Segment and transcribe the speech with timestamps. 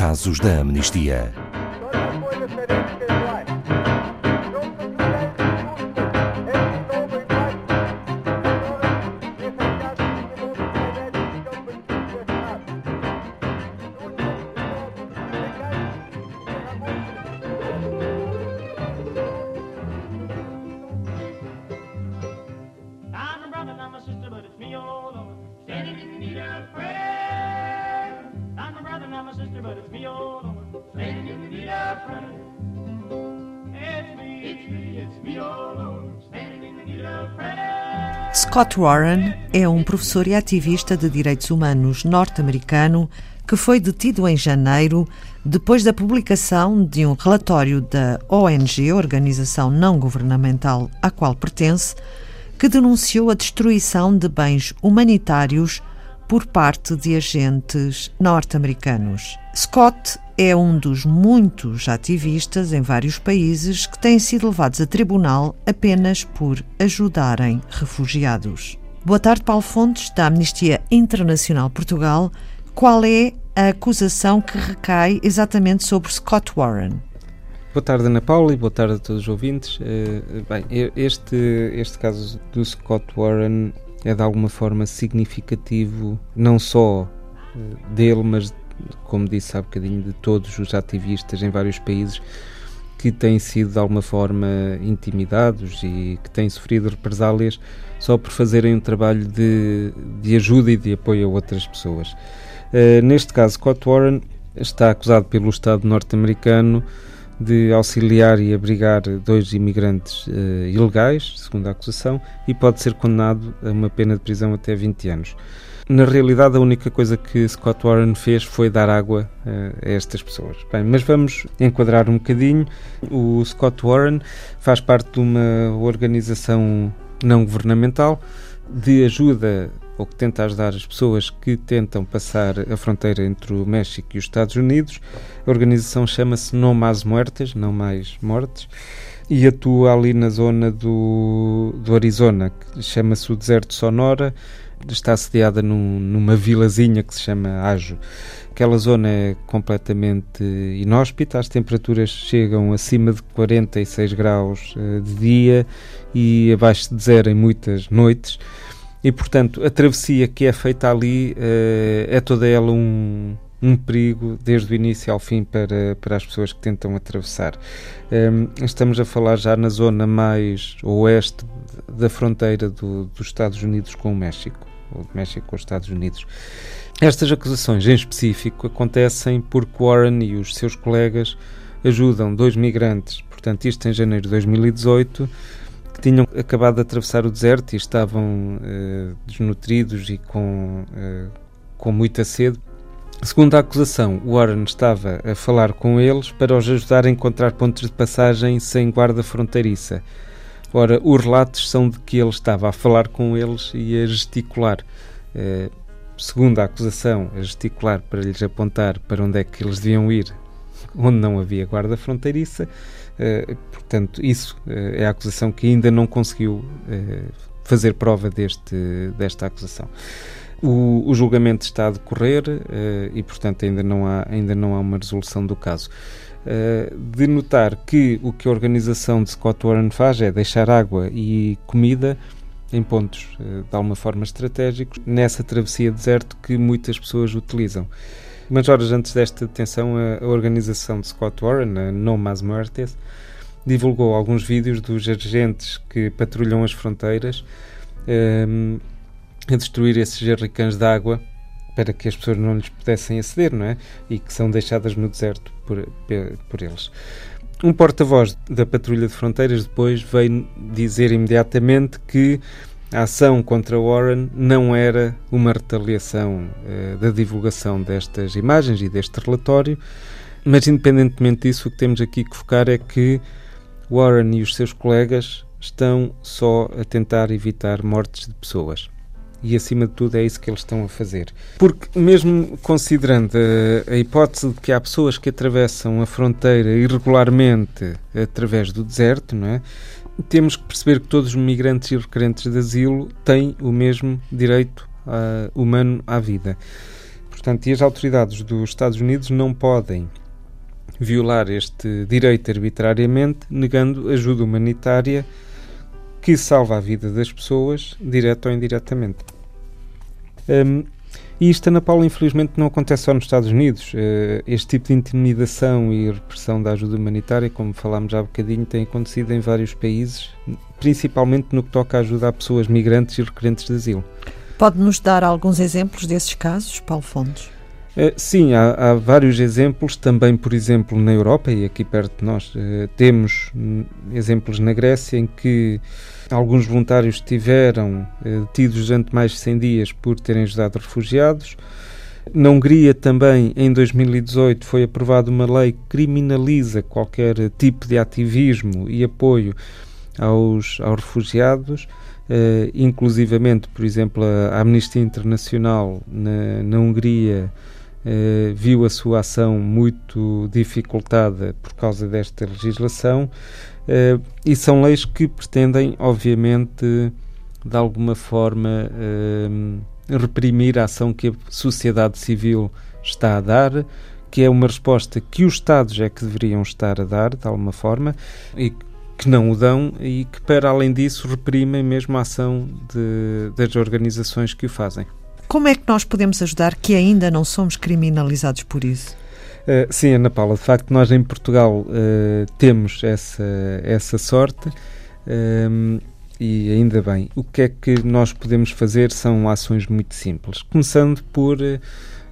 [0.00, 1.49] casos da amnistia.
[29.62, 30.06] But it's me.
[38.32, 43.08] Scott Warren é um professor e ativista de direitos humanos norte-americano
[43.46, 45.06] que foi detido em janeiro
[45.44, 51.94] depois da publicação de um relatório da ONG, organização não governamental à qual pertence,
[52.58, 55.82] que denunciou a destruição de bens humanitários
[56.30, 59.36] por parte de agentes norte-americanos.
[59.52, 65.56] Scott é um dos muitos ativistas em vários países que têm sido levados a tribunal
[65.66, 68.78] apenas por ajudarem refugiados.
[69.04, 72.30] Boa tarde, Paulo Fontes, da Amnistia Internacional Portugal.
[72.76, 77.02] Qual é a acusação que recai exatamente sobre Scott Warren?
[77.74, 79.80] Boa tarde, Ana Paula, e boa tarde a todos os ouvintes.
[79.82, 81.34] Eh, bem, este,
[81.74, 83.72] este caso do Scott Warren
[84.04, 87.08] é de alguma forma significativo, não só
[87.54, 88.54] eh, dele, mas,
[89.04, 92.20] como disse há bocadinho, de todos os ativistas em vários países
[93.00, 94.46] que têm sido de alguma forma
[94.82, 97.58] intimidados e que têm sofrido represálias
[97.98, 102.12] só por fazerem um trabalho de, de ajuda e de apoio a outras pessoas.
[102.72, 104.20] Uh, neste caso, Scott Warren
[104.54, 106.84] está acusado pelo Estado norte-americano
[107.40, 113.54] de auxiliar e abrigar dois imigrantes uh, ilegais, segundo a acusação, e pode ser condenado
[113.62, 115.36] a uma pena de prisão até 20 anos.
[115.88, 120.22] Na realidade, a única coisa que Scott Warren fez foi dar água uh, a estas
[120.22, 120.56] pessoas.
[120.70, 122.66] Bem, mas vamos enquadrar um bocadinho.
[123.10, 124.20] O Scott Warren
[124.60, 126.92] faz parte de uma organização
[127.24, 128.20] não governamental
[128.68, 133.66] de ajuda ou que tenta ajudar as pessoas que tentam passar a fronteira entre o
[133.66, 134.98] México e os Estados Unidos.
[135.46, 138.66] A organização chama-se Não Mais Muertes, Não Mais Mortes,
[139.28, 144.34] e atua ali na zona do, do Arizona, que chama-se o Deserto Sonora,
[144.88, 147.98] está sediada num, numa vilazinha que se chama Ajo.
[148.50, 155.66] Aquela zona é completamente inóspita, as temperaturas chegam acima de 46 graus uh, de dia
[156.14, 158.38] e abaixo de zero em muitas noites.
[159.02, 164.38] E, portanto, a travessia que é feita ali uh, é toda ela um, um perigo
[164.42, 167.58] desde o início ao fim para, para as pessoas que tentam atravessar.
[168.10, 171.44] Um, estamos a falar já na zona mais oeste
[171.90, 176.26] da fronteira do, dos Estados Unidos com o México, ou México com os Estados Unidos.
[177.00, 181.36] Estas acusações em específico acontecem porque Warren e os seus colegas
[181.82, 185.28] ajudam dois migrantes, portanto, isto em janeiro de 2018
[185.90, 191.30] que tinham acabado de atravessar o deserto e estavam uh, desnutridos e com, uh,
[191.76, 192.58] com muita sede.
[193.22, 197.82] Segundo a acusação, Warren estava a falar com eles para os ajudar a encontrar pontos
[197.82, 200.02] de passagem sem guarda fronteiriça.
[200.72, 204.78] Ora, os relatos são de que ele estava a falar com eles e a gesticular.
[205.34, 205.70] Uh,
[206.16, 210.32] segundo a acusação, a gesticular para lhes apontar para onde é que eles deviam ir,
[210.96, 212.68] onde não havia guarda fronteiriça.
[213.20, 217.32] Uh, portanto, isso uh, é a acusação que ainda não conseguiu uh,
[217.64, 218.74] fazer prova deste,
[219.18, 219.86] desta acusação.
[220.62, 222.44] O, o julgamento está a decorrer
[223.14, 225.88] e, portanto, ainda não, há, ainda não há uma resolução do caso.
[227.14, 231.56] de notar que o que a organização de Scott Warren faz é deixar água e
[231.66, 232.18] comida
[232.70, 237.86] em pontos de alguma forma estratégicos nessa travessia deserto que muitas pessoas utilizam.
[238.50, 242.98] Umas horas antes desta detenção, a, organização de Scott Warren, a No Mas Muertes,
[243.64, 247.44] divulgou alguns vídeos dos agentes que patrulham as fronteiras
[248.48, 248.80] um,
[249.46, 251.20] a destruir esses jerrycans de água
[251.76, 253.76] para que as pessoas não lhes pudessem aceder, não é?
[254.10, 255.88] E que são deixadas no deserto por,
[256.48, 256.90] por eles.
[257.62, 262.40] Um porta-voz da Patrulha de Fronteiras depois veio dizer imediatamente que
[262.92, 269.18] a ação contra Warren não era uma retaliação uh, da divulgação destas imagens e deste
[269.20, 269.78] relatório,
[270.44, 273.20] mas independentemente disso, o que temos aqui que focar é que
[273.90, 278.88] Warren e os seus colegas estão só a tentar evitar mortes de pessoas.
[279.42, 281.32] E acima de tudo é isso que eles estão a fazer.
[281.58, 287.94] Porque, mesmo considerando a, a hipótese de que há pessoas que atravessam a fronteira irregularmente
[288.14, 289.62] através do deserto, não é?
[290.22, 294.88] Temos que perceber que todos os migrantes e requerentes de asilo têm o mesmo direito
[295.06, 296.56] uh, humano à vida.
[297.30, 300.08] Portanto, e as autoridades dos Estados Unidos não podem
[300.98, 305.24] violar este direito arbitrariamente, negando ajuda humanitária
[306.20, 309.18] que salva a vida das pessoas, direto ou indiretamente.
[310.48, 310.84] Um,
[311.40, 313.94] e isto, Ana Paula, infelizmente não acontece só nos Estados Unidos.
[313.94, 318.82] Uh, este tipo de intimidação e repressão da ajuda humanitária, como falámos há bocadinho, tem
[318.82, 320.28] acontecido em vários países,
[320.78, 324.04] principalmente no que toca a ajudar pessoas migrantes e requerentes de asilo.
[324.58, 327.50] Pode-nos dar alguns exemplos desses casos, Paulo Fontes?
[327.96, 332.24] Uh, sim, há, há, vários exemplos, também, por exemplo, na Europa e aqui perto de
[332.24, 332.54] nós.
[332.54, 335.80] Uh, temos hum, exemplos na Grécia em que
[336.30, 341.56] alguns voluntários estiveram uh, detidos durante mais de 100 dias por terem ajudado refugiados.
[342.32, 348.88] Na Hungria também, em 2018, foi aprovada uma lei que criminaliza qualquer tipo de ativismo
[348.88, 349.52] e apoio
[350.16, 351.88] aos, aos refugiados.
[352.28, 357.50] Uh, inclusivamente, por exemplo, a, a Amnistia Internacional na, na Hungria
[358.04, 363.30] uh, viu a sua ação muito dificultada por causa desta legislação
[363.88, 367.12] uh, e são leis que pretendem, obviamente,
[367.64, 368.90] de alguma forma
[370.08, 372.70] reprimir a ação que a sociedade civil
[373.02, 373.84] está a dar
[374.30, 377.72] que é uma resposta que os Estados é que deveriam estar a dar, de alguma
[377.72, 378.14] forma,
[378.56, 378.72] e
[379.18, 383.76] que não o dão e que, para além disso, reprimem mesmo a ação de, das
[383.76, 385.06] organizações que o fazem.
[385.50, 389.16] Como é que nós podemos ajudar que ainda não somos criminalizados por isso?
[389.62, 393.42] Uh, sim, Ana Paula, de facto, nós em Portugal uh, temos essa,
[393.82, 394.68] essa sorte.
[394.68, 396.00] Uh,
[396.38, 397.28] e ainda bem.
[397.34, 400.62] O que é que nós podemos fazer são ações muito simples.
[400.62, 401.58] Começando por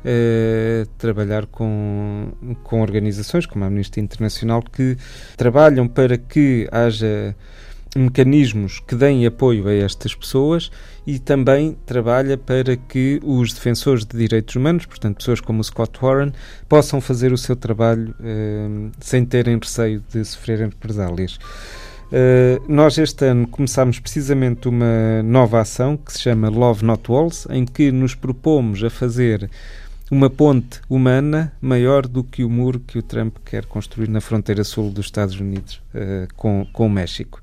[0.04, 2.30] eh, trabalhar com,
[2.62, 4.96] com organizações como a Amnistia Internacional que
[5.36, 7.34] trabalham para que haja
[7.96, 10.70] mecanismos que deem apoio a estas pessoas
[11.06, 15.98] e também trabalha para que os defensores de direitos humanos, portanto pessoas como o Scott
[16.00, 16.32] Warren,
[16.68, 21.38] possam fazer o seu trabalho eh, sem terem receio de sofrerem represálias.
[22.08, 27.46] Uh, nós este ano começámos precisamente uma nova ação que se chama Love Not Walls,
[27.50, 29.50] em que nos propomos a fazer
[30.10, 34.64] uma ponte humana maior do que o muro que o Trump quer construir na fronteira
[34.64, 37.40] sul dos Estados Unidos uh, com, com o México.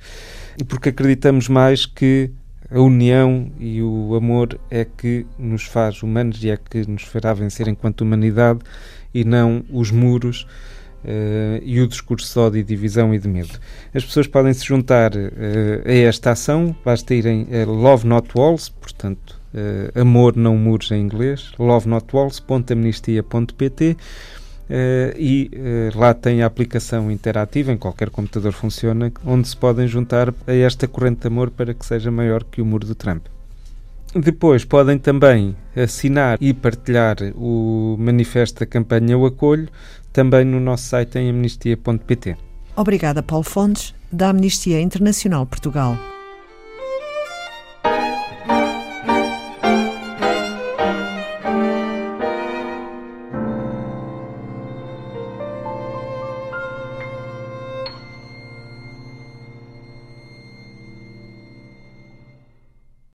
[0.67, 2.31] Porque acreditamos mais que
[2.71, 7.33] a união e o amor é que nos faz humanos e é que nos fará
[7.33, 8.59] vencer enquanto humanidade
[9.13, 10.47] e não os muros
[11.07, 13.59] Uh, e o discurso de ódio, divisão e de medo.
[13.93, 15.19] As pessoas podem se juntar uh,
[15.85, 21.01] a esta ação, basta irem a Love Not Walls, portanto, uh, Amor Não Muros em
[21.01, 23.97] inglês, lovenotwalls.amnistia.pt
[24.67, 29.87] Uh, e uh, lá tem a aplicação interativa, em qualquer computador funciona, onde se podem
[29.87, 33.27] juntar a esta corrente de amor para que seja maior que o muro do Trump.
[34.15, 39.67] Depois podem também assinar e partilhar o manifesto da campanha O Acolho,
[40.11, 42.37] também no nosso site em amnistia.pt.
[42.75, 46.14] Obrigada, Paulo Fontes, da Amnistia Internacional Portugal.